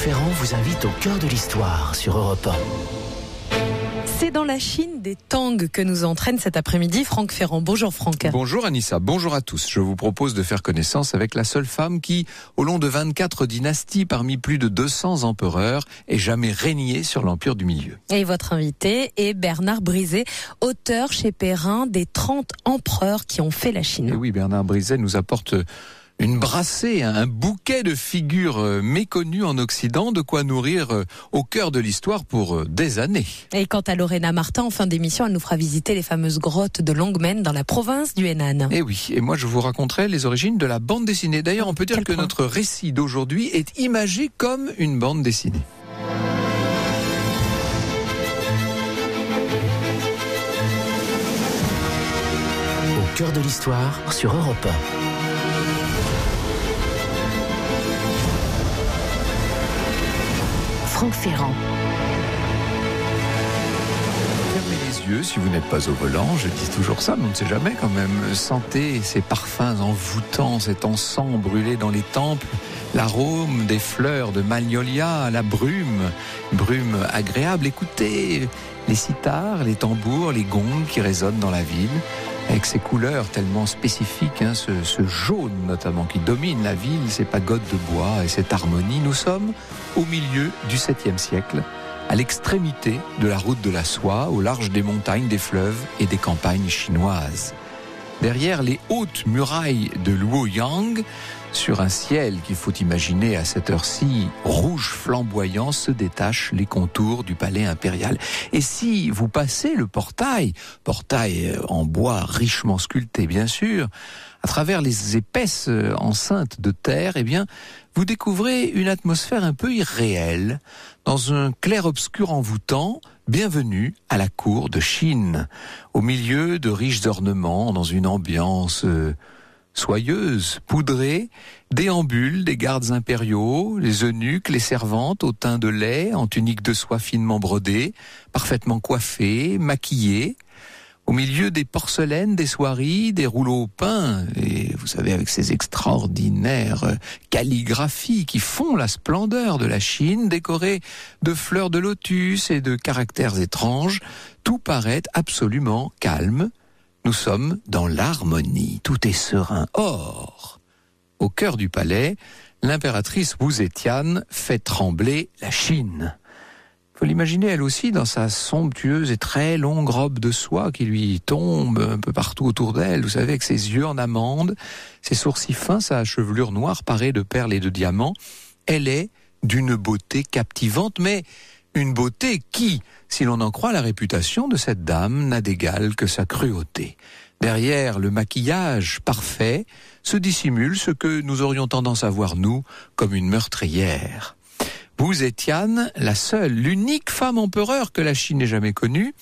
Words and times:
Ferrand 0.00 0.30
vous 0.30 0.54
invite 0.54 0.86
au 0.86 0.90
cœur 1.02 1.18
de 1.18 1.26
l'histoire 1.26 1.94
sur 1.94 2.16
Europe 2.16 2.46
1. 2.46 3.56
C'est 4.06 4.30
dans 4.30 4.44
la 4.44 4.58
Chine 4.58 5.02
des 5.02 5.14
Tang 5.14 5.58
que 5.68 5.82
nous 5.82 6.04
entraîne 6.04 6.38
cet 6.38 6.56
après-midi 6.56 7.04
Franck 7.04 7.32
Ferrand. 7.32 7.60
Bonjour 7.60 7.92
Franck. 7.92 8.26
Bonjour 8.32 8.64
Anissa, 8.64 8.98
bonjour 8.98 9.34
à 9.34 9.42
tous. 9.42 9.68
Je 9.68 9.78
vous 9.78 9.96
propose 9.96 10.32
de 10.32 10.42
faire 10.42 10.62
connaissance 10.62 11.14
avec 11.14 11.34
la 11.34 11.44
seule 11.44 11.66
femme 11.66 12.00
qui, 12.00 12.26
au 12.56 12.64
long 12.64 12.78
de 12.78 12.86
24 12.86 13.44
dynasties 13.44 14.06
parmi 14.06 14.38
plus 14.38 14.56
de 14.56 14.68
200 14.68 15.24
empereurs, 15.24 15.84
ait 16.08 16.16
jamais 16.16 16.50
régné 16.50 17.02
sur 17.02 17.22
l'Empire 17.22 17.54
du 17.54 17.66
Milieu. 17.66 17.98
Et 18.10 18.24
votre 18.24 18.54
invité 18.54 19.12
est 19.18 19.34
Bernard 19.34 19.82
Brizet, 19.82 20.24
auteur 20.62 21.12
chez 21.12 21.30
Perrin 21.30 21.86
des 21.86 22.06
30 22.06 22.52
empereurs 22.64 23.26
qui 23.26 23.42
ont 23.42 23.50
fait 23.50 23.70
la 23.70 23.82
Chine. 23.82 24.08
Et 24.08 24.16
oui, 24.16 24.32
Bernard 24.32 24.64
Brizet 24.64 24.96
nous 24.96 25.16
apporte 25.16 25.54
une 26.20 26.38
brassée, 26.38 27.02
un 27.02 27.26
bouquet 27.26 27.82
de 27.82 27.94
figures 27.94 28.58
euh, 28.58 28.82
méconnues 28.82 29.42
en 29.42 29.56
Occident, 29.56 30.12
de 30.12 30.20
quoi 30.20 30.44
nourrir 30.44 30.90
euh, 30.90 31.04
au 31.32 31.44
cœur 31.44 31.70
de 31.70 31.80
l'histoire 31.80 32.26
pour 32.26 32.56
euh, 32.56 32.66
des 32.68 32.98
années. 32.98 33.26
Et 33.54 33.64
quant 33.64 33.80
à 33.80 33.94
Lorena 33.94 34.30
Martin, 34.30 34.64
en 34.64 34.70
fin 34.70 34.86
d'émission, 34.86 35.26
elle 35.26 35.32
nous 35.32 35.40
fera 35.40 35.56
visiter 35.56 35.94
les 35.94 36.02
fameuses 36.02 36.38
grottes 36.38 36.82
de 36.82 36.92
Longmen 36.92 37.42
dans 37.42 37.52
la 37.52 37.64
province 37.64 38.14
du 38.14 38.26
Henan. 38.26 38.68
Et 38.70 38.82
oui, 38.82 39.08
et 39.14 39.22
moi 39.22 39.36
je 39.36 39.46
vous 39.46 39.62
raconterai 39.62 40.08
les 40.08 40.26
origines 40.26 40.58
de 40.58 40.66
la 40.66 40.78
bande 40.78 41.06
dessinée. 41.06 41.42
D'ailleurs, 41.42 41.68
on 41.68 41.74
peut 41.74 41.86
dire 41.86 42.04
que 42.04 42.12
notre 42.12 42.44
récit 42.44 42.92
d'aujourd'hui 42.92 43.48
est 43.54 43.78
imagé 43.78 44.30
comme 44.36 44.70
une 44.76 44.98
bande 44.98 45.22
dessinée. 45.22 45.62
Au 52.98 53.16
cœur 53.16 53.32
de 53.32 53.40
l'histoire 53.40 54.12
sur 54.12 54.34
Europe 54.34 54.66
1. 55.06 55.09
Franck. 61.08 61.54
Fermez 64.52 64.76
les 64.86 65.10
yeux 65.10 65.22
si 65.22 65.38
vous 65.38 65.48
n'êtes 65.48 65.64
pas 65.64 65.88
au 65.88 65.92
volant, 65.92 66.28
je 66.36 66.48
dis 66.48 66.68
toujours 66.76 67.00
ça, 67.00 67.14
mais 67.16 67.24
on 67.24 67.30
ne 67.30 67.34
sait 67.34 67.46
jamais 67.46 67.72
quand 67.80 67.88
même. 67.88 68.34
Sentez 68.34 69.00
ces 69.02 69.22
parfums 69.22 69.80
envoûtants, 69.80 70.58
cet 70.58 70.84
encens 70.84 71.38
brûlé 71.38 71.76
dans 71.76 71.88
les 71.88 72.02
temples, 72.02 72.46
l'arôme 72.94 73.64
des 73.64 73.78
fleurs 73.78 74.32
de 74.32 74.42
magnolia, 74.42 75.30
la 75.30 75.42
brume, 75.42 76.10
brume 76.52 76.98
agréable. 77.10 77.66
Écoutez 77.66 78.46
les 78.86 78.94
sitars, 78.94 79.64
les 79.64 79.76
tambours, 79.76 80.32
les 80.32 80.44
gongs 80.44 80.84
qui 80.86 81.00
résonnent 81.00 81.38
dans 81.38 81.50
la 81.50 81.62
ville 81.62 81.88
avec 82.50 82.66
ces 82.66 82.80
couleurs 82.80 83.28
tellement 83.28 83.64
spécifiques, 83.64 84.42
hein, 84.42 84.54
ce, 84.54 84.82
ce, 84.82 85.06
jaune 85.06 85.52
notamment 85.66 86.04
qui 86.04 86.18
domine 86.18 86.62
la 86.64 86.74
ville, 86.74 87.08
ces 87.08 87.24
pagodes 87.24 87.62
de 87.72 87.76
bois 87.92 88.24
et 88.24 88.28
cette 88.28 88.52
harmonie. 88.52 89.00
Nous 89.04 89.14
sommes 89.14 89.52
au 89.96 90.04
milieu 90.06 90.50
du 90.68 90.76
7e 90.76 91.16
siècle, 91.16 91.62
à 92.08 92.16
l'extrémité 92.16 92.98
de 93.20 93.28
la 93.28 93.38
route 93.38 93.60
de 93.60 93.70
la 93.70 93.84
soie, 93.84 94.28
au 94.30 94.40
large 94.40 94.70
des 94.70 94.82
montagnes, 94.82 95.28
des 95.28 95.38
fleuves 95.38 95.80
et 96.00 96.06
des 96.06 96.16
campagnes 96.16 96.68
chinoises. 96.68 97.54
Derrière 98.22 98.62
les 98.62 98.78
hautes 98.90 99.24
murailles 99.26 99.90
de 100.04 100.12
Luoyang, 100.12 101.02
sur 101.52 101.80
un 101.80 101.88
ciel 101.88 102.38
qu'il 102.42 102.54
faut 102.54 102.72
imaginer 102.72 103.36
à 103.36 103.44
cette 103.44 103.70
heure-ci 103.70 104.28
rouge 104.44 104.90
flamboyant, 104.90 105.72
se 105.72 105.90
détachent 105.90 106.52
les 106.52 106.66
contours 106.66 107.24
du 107.24 107.34
palais 107.34 107.64
impérial. 107.64 108.18
Et 108.52 108.60
si 108.60 109.10
vous 109.10 109.28
passez 109.28 109.74
le 109.74 109.86
portail, 109.86 110.52
portail 110.84 111.58
en 111.68 111.86
bois 111.86 112.20
richement 112.20 112.76
sculpté 112.76 113.26
bien 113.26 113.46
sûr, 113.46 113.88
à 114.42 114.48
travers 114.48 114.82
les 114.82 115.16
épaisses 115.16 115.70
enceintes 115.96 116.60
de 116.60 116.70
terre, 116.70 117.14
eh 117.16 117.24
bien, 117.24 117.46
vous 117.94 118.04
découvrez 118.04 118.64
une 118.64 118.88
atmosphère 118.88 119.44
un 119.44 119.54
peu 119.54 119.72
irréelle, 119.72 120.60
dans 121.04 121.32
un 121.32 121.52
clair-obscur 121.52 122.32
envoûtant, 122.32 123.00
bienvenue 123.30 123.94
à 124.08 124.18
la 124.18 124.26
cour 124.28 124.70
de 124.70 124.80
Chine, 124.80 125.46
au 125.94 126.00
milieu 126.00 126.58
de 126.58 126.68
riches 126.68 127.06
ornements, 127.06 127.72
dans 127.72 127.84
une 127.84 128.08
ambiance 128.08 128.84
soyeuse, 129.72 130.58
poudrée, 130.66 131.30
déambulent 131.72 132.44
des 132.44 132.56
gardes 132.56 132.90
impériaux, 132.90 133.78
les 133.78 134.02
eunuques, 134.02 134.48
les 134.48 134.58
servantes 134.58 135.22
au 135.22 135.30
teint 135.30 135.58
de 135.58 135.68
lait, 135.68 136.12
en 136.12 136.26
tunique 136.26 136.62
de 136.62 136.72
soie 136.72 136.98
finement 136.98 137.38
brodée, 137.38 137.94
parfaitement 138.32 138.80
coiffées, 138.80 139.58
maquillées, 139.58 140.36
au 141.10 141.12
milieu 141.12 141.50
des 141.50 141.64
porcelaines, 141.64 142.36
des 142.36 142.46
soieries, 142.46 143.12
des 143.12 143.26
rouleaux 143.26 143.66
peints, 143.66 144.26
et 144.36 144.72
vous 144.76 144.86
savez, 144.86 145.12
avec 145.12 145.28
ces 145.28 145.50
extraordinaires 145.50 146.84
calligraphies 147.30 148.26
qui 148.26 148.38
font 148.38 148.76
la 148.76 148.86
splendeur 148.86 149.58
de 149.58 149.66
la 149.66 149.80
Chine, 149.80 150.28
décorées 150.28 150.78
de 151.22 151.34
fleurs 151.34 151.68
de 151.68 151.80
lotus 151.80 152.52
et 152.52 152.60
de 152.60 152.76
caractères 152.76 153.40
étranges, 153.40 153.98
tout 154.44 154.58
paraît 154.58 155.02
absolument 155.12 155.90
calme, 155.98 156.50
nous 157.04 157.12
sommes 157.12 157.58
dans 157.66 157.88
l'harmonie, 157.88 158.78
tout 158.84 159.04
est 159.08 159.12
serein. 159.12 159.66
Or, 159.74 160.60
au 161.18 161.28
cœur 161.28 161.56
du 161.56 161.68
palais, 161.68 162.14
l'impératrice 162.62 163.34
Wu 163.40 163.52
fait 164.28 164.58
trembler 164.60 165.28
la 165.40 165.50
Chine. 165.50 166.16
Faut 167.00 167.06
l'imaginer 167.06 167.46
elle 167.46 167.62
aussi 167.62 167.92
dans 167.92 168.04
sa 168.04 168.28
somptueuse 168.28 169.10
et 169.10 169.16
très 169.16 169.56
longue 169.56 169.88
robe 169.88 170.18
de 170.18 170.30
soie 170.30 170.70
qui 170.70 170.84
lui 170.84 171.18
tombe 171.24 171.78
un 171.78 171.98
peu 171.98 172.12
partout 172.12 172.44
autour 172.44 172.74
d'elle, 172.74 173.00
vous 173.00 173.08
savez, 173.08 173.30
avec 173.30 173.42
ses 173.42 173.72
yeux 173.72 173.86
en 173.86 173.96
amande, 173.96 174.54
ses 175.00 175.14
sourcils 175.14 175.54
fins, 175.54 175.80
sa 175.80 176.04
chevelure 176.04 176.52
noire 176.52 176.84
parée 176.84 177.12
de 177.14 177.22
perles 177.22 177.54
et 177.54 177.60
de 177.60 177.70
diamants. 177.70 178.12
Elle 178.66 178.86
est 178.86 179.08
d'une 179.42 179.76
beauté 179.76 180.24
captivante, 180.24 180.98
mais 180.98 181.22
une 181.74 181.94
beauté 181.94 182.42
qui, 182.52 182.82
si 183.08 183.24
l'on 183.24 183.40
en 183.40 183.50
croit 183.50 183.72
la 183.72 183.80
réputation 183.80 184.46
de 184.46 184.58
cette 184.58 184.84
dame, 184.84 185.26
n'a 185.26 185.40
d'égal 185.40 185.96
que 185.96 186.06
sa 186.06 186.26
cruauté. 186.26 186.98
Derrière 187.40 187.98
le 187.98 188.10
maquillage 188.10 189.00
parfait 189.00 189.64
se 190.02 190.18
dissimule 190.18 190.76
ce 190.76 190.90
que 190.90 191.22
nous 191.22 191.40
aurions 191.40 191.66
tendance 191.66 192.04
à 192.04 192.10
voir, 192.10 192.36
nous, 192.36 192.62
comme 192.94 193.14
une 193.14 193.30
meurtrière. 193.30 194.36
Vous 195.00 195.22
Étienne, 195.22 195.90
la 195.96 196.14
seule, 196.14 196.52
l'unique 196.52 197.08
femme 197.08 197.38
empereur 197.38 197.90
que 197.90 198.02
la 198.02 198.12
Chine 198.12 198.42
ait 198.42 198.46
jamais 198.46 198.74
connue, 198.74 199.14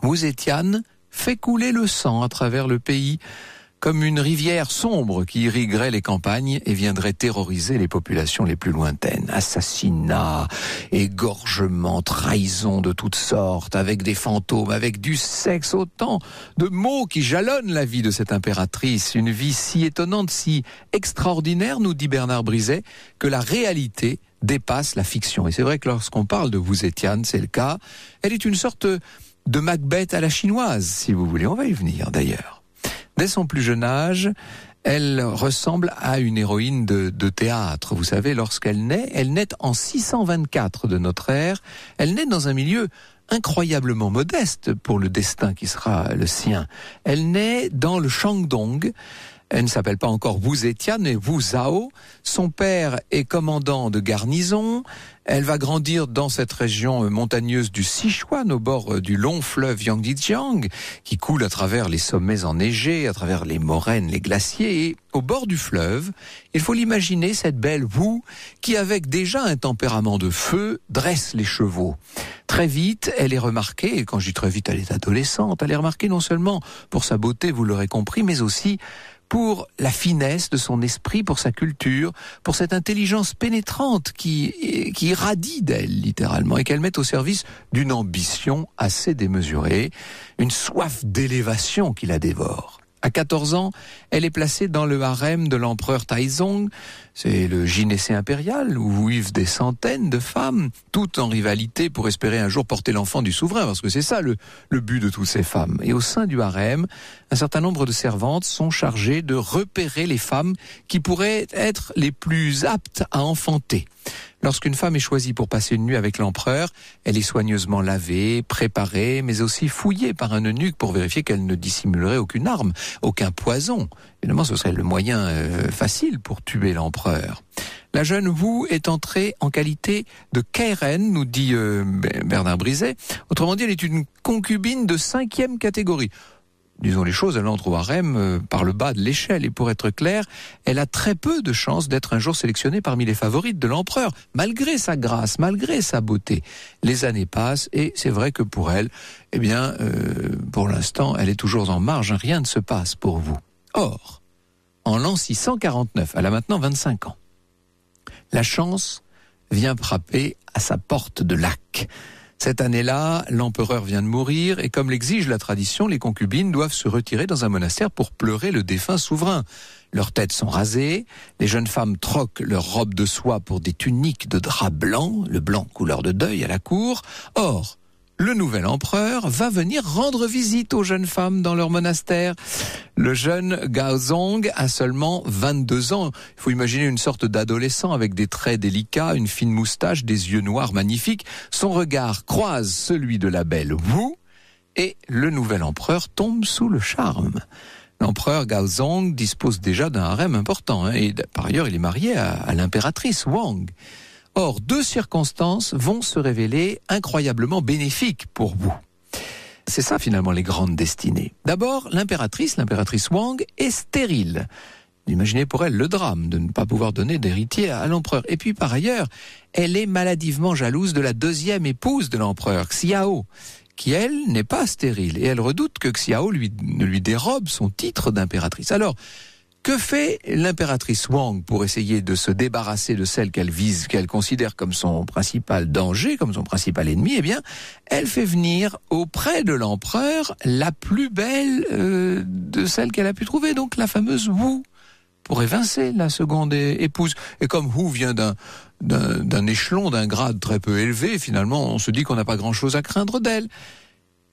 vous 0.00 0.24
Étienne 0.24 0.82
fait 1.10 1.36
couler 1.36 1.70
le 1.70 1.86
sang 1.86 2.22
à 2.22 2.30
travers 2.30 2.66
le 2.66 2.78
pays 2.78 3.18
comme 3.78 4.02
une 4.02 4.18
rivière 4.18 4.70
sombre 4.70 5.26
qui 5.26 5.42
irriguerait 5.42 5.90
les 5.90 6.00
campagnes 6.00 6.60
et 6.64 6.72
viendrait 6.72 7.12
terroriser 7.12 7.76
les 7.76 7.88
populations 7.88 8.44
les 8.44 8.56
plus 8.56 8.72
lointaines. 8.72 9.28
Assassinats, 9.28 10.48
égorgements, 10.92 12.00
trahisons 12.00 12.80
de 12.80 12.94
toutes 12.94 13.16
sortes, 13.16 13.76
avec 13.76 14.02
des 14.02 14.14
fantômes, 14.14 14.70
avec 14.70 15.02
du 15.02 15.16
sexe, 15.16 15.74
autant 15.74 16.20
de 16.56 16.68
mots 16.68 17.04
qui 17.04 17.20
jalonnent 17.20 17.70
la 17.70 17.84
vie 17.84 18.00
de 18.00 18.10
cette 18.10 18.32
impératrice. 18.32 19.14
Une 19.14 19.30
vie 19.30 19.52
si 19.52 19.84
étonnante, 19.84 20.30
si 20.30 20.62
extraordinaire, 20.94 21.80
nous 21.80 21.92
dit 21.92 22.08
Bernard 22.08 22.44
Briset, 22.44 22.82
que 23.18 23.26
la 23.26 23.40
réalité 23.40 24.20
dépasse 24.42 24.94
la 24.94 25.04
fiction. 25.04 25.48
Et 25.48 25.52
c'est 25.52 25.62
vrai 25.62 25.78
que 25.78 25.88
lorsqu'on 25.88 26.24
parle 26.24 26.50
de 26.50 26.58
vous, 26.58 26.84
Étienne, 26.84 27.24
c'est 27.24 27.40
le 27.40 27.46
cas. 27.46 27.78
Elle 28.22 28.32
est 28.32 28.44
une 28.44 28.54
sorte 28.54 28.86
de 28.86 29.60
Macbeth 29.60 30.14
à 30.14 30.20
la 30.20 30.28
chinoise, 30.28 30.86
si 30.86 31.12
vous 31.12 31.26
voulez. 31.26 31.46
On 31.46 31.54
va 31.54 31.66
y 31.66 31.72
venir 31.72 32.10
d'ailleurs. 32.10 32.62
Dès 33.16 33.28
son 33.28 33.46
plus 33.46 33.62
jeune 33.62 33.84
âge, 33.84 34.30
elle 34.86 35.20
ressemble 35.20 35.92
à 35.96 36.20
une 36.20 36.38
héroïne 36.38 36.86
de, 36.86 37.28
théâtre. 37.28 37.96
Vous 37.96 38.04
savez, 38.04 38.34
lorsqu'elle 38.34 38.86
naît, 38.86 39.10
elle 39.12 39.32
naît 39.32 39.48
en 39.58 39.74
624 39.74 40.86
de 40.86 40.98
notre 40.98 41.30
ère. 41.30 41.60
Elle 41.98 42.14
naît 42.14 42.26
dans 42.26 42.46
un 42.46 42.52
milieu 42.52 42.88
incroyablement 43.28 44.10
modeste 44.10 44.74
pour 44.74 45.00
le 45.00 45.08
destin 45.08 45.54
qui 45.54 45.66
sera 45.66 46.14
le 46.14 46.28
sien. 46.28 46.68
Elle 47.02 47.32
naît 47.32 47.68
dans 47.70 47.98
le 47.98 48.08
Shandong. 48.08 48.92
Elle 49.48 49.64
ne 49.64 49.68
s'appelle 49.68 49.98
pas 49.98 50.08
encore 50.08 50.44
Wu 50.44 50.56
Zetian, 50.56 50.96
mais 50.98 51.14
Wu 51.14 51.40
Zhao. 51.40 51.90
Son 52.24 52.50
père 52.50 52.98
est 53.12 53.24
commandant 53.24 53.90
de 53.90 54.00
garnison. 54.00 54.82
Elle 55.24 55.44
va 55.44 55.58
grandir 55.58 56.06
dans 56.06 56.28
cette 56.28 56.52
région 56.52 57.08
montagneuse 57.10 57.72
du 57.72 57.82
Sichuan, 57.82 58.50
au 58.52 58.60
bord 58.60 59.00
du 59.00 59.16
long 59.16 59.42
fleuve 59.42 59.82
Yangtze 59.82 60.32
qui 61.04 61.16
coule 61.16 61.42
à 61.42 61.48
travers 61.48 61.88
les 61.88 61.98
sommets 61.98 62.44
enneigés, 62.44 63.08
à 63.08 63.12
travers 63.12 63.44
les 63.44 63.58
moraines, 63.58 64.08
les 64.08 64.20
glaciers. 64.20 64.86
Et 64.86 64.96
au 65.12 65.22
bord 65.22 65.46
du 65.46 65.56
fleuve, 65.56 66.12
il 66.54 66.60
faut 66.60 66.74
l'imaginer, 66.74 67.34
cette 67.34 67.58
belle 67.58 67.84
Wu, 67.84 68.22
qui 68.60 68.76
avec 68.76 69.08
déjà 69.08 69.42
un 69.42 69.56
tempérament 69.56 70.18
de 70.18 70.30
feu, 70.30 70.80
dresse 70.90 71.34
les 71.34 71.44
chevaux. 71.44 71.96
Très 72.46 72.68
vite, 72.68 73.12
elle 73.18 73.32
est 73.32 73.38
remarquée, 73.38 73.98
et 73.98 74.04
quand 74.04 74.20
je 74.20 74.26
dis 74.26 74.34
très 74.34 74.50
vite, 74.50 74.68
elle 74.68 74.78
est 74.78 74.92
adolescente, 74.92 75.60
elle 75.62 75.72
est 75.72 75.76
remarquée 75.76 76.08
non 76.08 76.20
seulement 76.20 76.60
pour 76.90 77.04
sa 77.04 77.18
beauté, 77.18 77.50
vous 77.50 77.64
l'aurez 77.64 77.88
compris, 77.88 78.22
mais 78.22 78.42
aussi 78.42 78.78
pour 79.28 79.66
la 79.78 79.90
finesse 79.90 80.50
de 80.50 80.56
son 80.56 80.82
esprit, 80.82 81.22
pour 81.22 81.38
sa 81.38 81.52
culture, 81.52 82.12
pour 82.42 82.54
cette 82.54 82.72
intelligence 82.72 83.34
pénétrante 83.34 84.12
qui, 84.12 84.92
qui 84.94 85.08
irradie 85.08 85.62
d'elle 85.62 86.00
littéralement 86.00 86.58
et 86.58 86.64
qu'elle 86.64 86.80
met 86.80 86.98
au 86.98 87.04
service 87.04 87.44
d'une 87.72 87.92
ambition 87.92 88.68
assez 88.78 89.14
démesurée, 89.14 89.90
une 90.38 90.50
soif 90.50 91.04
d'élévation 91.04 91.92
qui 91.92 92.06
la 92.06 92.18
dévore. 92.18 92.80
À 93.02 93.10
14 93.10 93.54
ans, 93.54 93.70
elle 94.10 94.24
est 94.24 94.30
placée 94.30 94.68
dans 94.68 94.86
le 94.86 95.00
harem 95.02 95.48
de 95.48 95.56
l'empereur 95.56 96.06
Taizong. 96.06 96.68
C'est 97.14 97.46
le 97.46 97.64
gynécée 97.64 98.14
impérial 98.14 98.76
où 98.76 99.08
vivent 99.08 99.32
des 99.32 99.46
centaines 99.46 100.10
de 100.10 100.18
femmes, 100.18 100.70
toutes 100.92 101.18
en 101.18 101.28
rivalité 101.28 101.88
pour 101.88 102.08
espérer 102.08 102.38
un 102.38 102.48
jour 102.48 102.66
porter 102.66 102.92
l'enfant 102.92 103.22
du 103.22 103.32
souverain, 103.32 103.66
parce 103.66 103.80
que 103.80 103.88
c'est 103.88 104.02
ça 104.02 104.20
le, 104.20 104.36
le 104.70 104.80
but 104.80 105.00
de 105.00 105.08
toutes 105.08 105.26
ces 105.26 105.42
femmes. 105.42 105.78
Et 105.82 105.92
au 105.92 106.00
sein 106.00 106.26
du 106.26 106.40
harem, 106.42 106.86
un 107.30 107.36
certain 107.36 107.60
nombre 107.60 107.86
de 107.86 107.92
servantes 107.92 108.44
sont 108.44 108.70
chargées 108.70 109.22
de 109.22 109.34
repérer 109.34 110.06
les 110.06 110.18
femmes 110.18 110.54
qui 110.88 111.00
pourraient 111.00 111.46
être 111.52 111.92
les 111.96 112.12
plus 112.12 112.64
aptes 112.64 113.04
à 113.10 113.22
enfanter. 113.22 113.86
Lorsqu'une 114.46 114.74
femme 114.74 114.94
est 114.94 115.00
choisie 115.00 115.32
pour 115.32 115.48
passer 115.48 115.74
une 115.74 115.86
nuit 115.86 115.96
avec 115.96 116.18
l'empereur, 116.18 116.68
elle 117.02 117.16
est 117.16 117.22
soigneusement 117.22 117.80
lavée, 117.80 118.44
préparée, 118.44 119.20
mais 119.20 119.40
aussi 119.40 119.66
fouillée 119.66 120.14
par 120.14 120.34
un 120.34 120.44
eunuque 120.44 120.76
pour 120.76 120.92
vérifier 120.92 121.24
qu'elle 121.24 121.44
ne 121.44 121.56
dissimulerait 121.56 122.18
aucune 122.18 122.46
arme, 122.46 122.72
aucun 123.02 123.32
poison. 123.32 123.88
Évidemment, 124.22 124.44
ce 124.44 124.54
serait 124.54 124.70
le 124.70 124.84
moyen 124.84 125.18
euh, 125.18 125.68
facile 125.72 126.20
pour 126.20 126.42
tuer 126.42 126.74
l'empereur. 126.74 127.42
La 127.92 128.04
jeune 128.04 128.28
Wu 128.28 128.68
est 128.70 128.86
entrée 128.88 129.34
en 129.40 129.50
qualité 129.50 130.06
de 130.32 130.42
Kairen, 130.52 131.10
nous 131.10 131.24
dit 131.24 131.50
euh, 131.52 131.82
Bernard 132.24 132.58
Briset. 132.58 132.94
Autrement 133.30 133.56
dit, 133.56 133.64
elle 133.64 133.70
est 133.70 133.82
une 133.82 134.04
concubine 134.22 134.86
de 134.86 134.96
cinquième 134.96 135.58
catégorie 135.58 136.10
disons 136.80 137.04
les 137.04 137.12
choses, 137.12 137.36
elle 137.36 137.46
entre 137.46 137.68
au 137.68 137.74
harem 137.74 138.16
euh, 138.16 138.38
par 138.38 138.64
le 138.64 138.72
bas 138.72 138.92
de 138.92 139.00
l'échelle. 139.00 139.44
Et 139.44 139.50
pour 139.50 139.70
être 139.70 139.90
clair, 139.90 140.24
elle 140.64 140.78
a 140.78 140.86
très 140.86 141.14
peu 141.14 141.42
de 141.42 141.52
chances 141.52 141.88
d'être 141.88 142.12
un 142.12 142.18
jour 142.18 142.36
sélectionnée 142.36 142.80
parmi 142.80 143.04
les 143.04 143.14
favorites 143.14 143.58
de 143.58 143.66
l'empereur, 143.66 144.12
malgré 144.34 144.78
sa 144.78 144.96
grâce, 144.96 145.38
malgré 145.38 145.82
sa 145.82 146.00
beauté. 146.00 146.42
Les 146.82 147.04
années 147.04 147.26
passent 147.26 147.68
et 147.72 147.92
c'est 147.96 148.10
vrai 148.10 148.32
que 148.32 148.42
pour 148.42 148.70
elle, 148.70 148.88
eh 149.32 149.38
bien, 149.38 149.74
euh, 149.80 150.36
pour 150.52 150.68
l'instant, 150.68 151.16
elle 151.16 151.28
est 151.28 151.36
toujours 151.36 151.70
en 151.70 151.80
marge. 151.80 152.12
Rien 152.12 152.40
ne 152.40 152.46
se 152.46 152.58
passe 152.58 152.94
pour 152.94 153.18
vous. 153.18 153.38
Or, 153.74 154.22
en 154.84 154.98
l'an 154.98 155.16
649, 155.16 156.12
elle 156.14 156.26
a 156.26 156.30
maintenant 156.30 156.58
25 156.58 157.08
ans, 157.08 157.16
la 158.32 158.42
chance 158.42 159.02
vient 159.50 159.76
frapper 159.76 160.36
à 160.54 160.60
sa 160.60 160.78
porte 160.78 161.22
de 161.22 161.34
lac. 161.34 161.88
Cette 162.38 162.60
année-là, 162.60 163.24
l'empereur 163.30 163.84
vient 163.84 164.02
de 164.02 164.06
mourir 164.06 164.58
et 164.58 164.68
comme 164.68 164.90
l'exige 164.90 165.26
la 165.26 165.38
tradition, 165.38 165.86
les 165.86 165.98
concubines 165.98 166.52
doivent 166.52 166.72
se 166.72 166.86
retirer 166.86 167.26
dans 167.26 167.44
un 167.44 167.48
monastère 167.48 167.90
pour 167.90 168.12
pleurer 168.12 168.52
le 168.52 168.62
défunt 168.62 168.98
souverain. 168.98 169.44
Leurs 169.92 170.12
têtes 170.12 170.32
sont 170.32 170.46
rasées, 170.46 171.06
les 171.40 171.46
jeunes 171.46 171.66
femmes 171.66 171.96
troquent 171.96 172.40
leurs 172.40 172.72
robes 172.72 172.94
de 172.94 173.06
soie 173.06 173.40
pour 173.40 173.60
des 173.60 173.72
tuniques 173.72 174.28
de 174.28 174.38
drap 174.38 174.70
blanc, 174.70 175.24
le 175.28 175.40
blanc 175.40 175.66
couleur 175.72 176.02
de 176.02 176.12
deuil 176.12 176.44
à 176.44 176.48
la 176.48 176.58
cour. 176.58 177.02
Or, 177.34 177.78
le 178.18 178.34
nouvel 178.34 178.66
empereur 178.66 179.28
va 179.28 179.50
venir 179.50 179.84
rendre 179.84 180.26
visite 180.26 180.72
aux 180.72 180.82
jeunes 180.82 181.06
femmes 181.06 181.42
dans 181.42 181.54
leur 181.54 181.68
monastère. 181.68 182.34
Le 182.96 183.12
jeune 183.12 183.66
Gaozong 183.66 184.50
a 184.54 184.68
seulement 184.68 185.22
22 185.26 185.92
ans. 185.92 186.10
Il 186.36 186.42
faut 186.42 186.50
imaginer 186.50 186.86
une 186.86 186.98
sorte 186.98 187.26
d'adolescent 187.26 187.92
avec 187.92 188.14
des 188.14 188.26
traits 188.26 188.60
délicats, 188.60 189.14
une 189.14 189.26
fine 189.28 189.50
moustache, 189.50 190.04
des 190.04 190.32
yeux 190.32 190.40
noirs 190.40 190.72
magnifiques. 190.72 191.26
Son 191.50 191.70
regard 191.70 192.24
croise 192.24 192.72
celui 192.72 193.18
de 193.18 193.28
la 193.28 193.44
belle 193.44 193.74
Wu 193.74 194.14
et 194.76 194.96
le 195.08 195.30
nouvel 195.30 195.62
empereur 195.62 196.08
tombe 196.08 196.44
sous 196.44 196.68
le 196.68 196.80
charme. 196.80 197.40
L'empereur 198.00 198.46
Gaozong 198.46 199.14
dispose 199.14 199.60
déjà 199.60 199.90
d'un 199.90 200.02
harem 200.02 200.34
important 200.34 200.84
hein, 200.84 200.92
et 200.92 201.14
par 201.34 201.46
ailleurs 201.46 201.68
il 201.68 201.74
est 201.74 201.78
marié 201.78 202.16
à, 202.16 202.32
à 202.32 202.54
l'impératrice 202.54 203.26
Wang. 203.26 203.70
Or, 204.38 204.60
deux 204.60 204.82
circonstances 204.82 205.72
vont 205.72 206.02
se 206.02 206.18
révéler 206.18 206.78
incroyablement 206.90 207.62
bénéfiques 207.62 208.26
pour 208.34 208.54
vous. 208.54 208.72
C'est 209.66 209.80
ça 209.80 209.98
finalement 209.98 210.30
les 210.30 210.42
grandes 210.42 210.76
destinées. 210.76 211.32
D'abord, 211.46 211.88
l'impératrice, 211.90 212.58
l'impératrice 212.58 213.08
Wang, 213.08 213.42
est 213.56 213.70
stérile. 213.70 214.46
Imaginez 215.06 215.46
pour 215.46 215.64
elle 215.64 215.74
le 215.74 215.88
drame 215.88 216.28
de 216.28 216.36
ne 216.36 216.50
pas 216.50 216.66
pouvoir 216.66 216.92
donner 216.92 217.16
d'héritier 217.16 217.70
à 217.70 217.86
l'empereur. 217.86 218.24
Et 218.28 218.36
puis 218.36 218.52
par 218.52 218.74
ailleurs, 218.74 219.06
elle 219.54 219.74
est 219.74 219.86
maladivement 219.86 220.54
jalouse 220.54 220.92
de 220.92 221.00
la 221.00 221.14
deuxième 221.14 221.64
épouse 221.64 222.10
de 222.10 222.18
l'empereur, 222.18 222.68
Xiao, 222.68 223.24
qui 223.74 223.92
elle 223.92 224.26
n'est 224.28 224.44
pas 224.44 224.66
stérile. 224.66 225.16
Et 225.16 225.24
elle 225.24 225.40
redoute 225.40 225.78
que 225.78 225.88
Xiao 225.88 226.30
ne 226.30 226.84
lui 226.84 227.00
dérobe 227.00 227.48
son 227.48 227.70
titre 227.70 228.10
d'impératrice. 228.10 228.70
Alors, 228.70 228.96
que 229.66 229.78
fait 229.78 230.20
l'impératrice 230.28 231.08
Wang 231.08 231.42
pour 231.42 231.64
essayer 231.64 232.00
de 232.00 232.14
se 232.14 232.30
débarrasser 232.30 232.94
de 232.94 233.04
celle 233.04 233.32
qu'elle 233.32 233.50
vise, 233.50 233.88
qu'elle 233.88 234.06
considère 234.06 234.54
comme 234.54 234.72
son 234.72 235.04
principal 235.04 235.72
danger, 235.72 236.16
comme 236.16 236.32
son 236.32 236.44
principal 236.44 236.88
ennemi? 236.88 237.14
Eh 237.16 237.20
bien, 237.20 237.40
elle 237.86 238.06
fait 238.06 238.24
venir 238.24 238.76
auprès 238.90 239.42
de 239.42 239.52
l'empereur 239.52 240.36
la 240.44 240.70
plus 240.70 241.10
belle 241.10 241.66
euh, 241.72 242.22
de 242.24 242.64
celle 242.64 242.92
qu'elle 242.92 243.08
a 243.08 243.12
pu 243.12 243.24
trouver, 243.24 243.54
donc 243.54 243.76
la 243.76 243.88
fameuse 243.88 244.28
Wu, 244.28 244.62
pour 245.24 245.42
évincer 245.42 245.90
la 245.90 246.10
seconde 246.10 246.54
épouse. 246.54 247.16
Et 247.40 247.48
comme 247.48 247.66
Wu 247.66 247.90
vient 247.90 248.14
d'un 248.14 248.36
d'un 248.80 249.46
échelon, 249.48 249.90
d'un 249.90 250.06
grade 250.06 250.38
très 250.38 250.60
peu 250.60 250.78
élevé, 250.78 251.18
finalement, 251.18 251.74
on 251.74 251.78
se 251.78 251.90
dit 251.90 252.04
qu'on 252.04 252.14
n'a 252.14 252.26
pas 252.26 252.36
grand-chose 252.36 252.76
à 252.76 252.82
craindre 252.82 253.18
d'elle. 253.18 253.48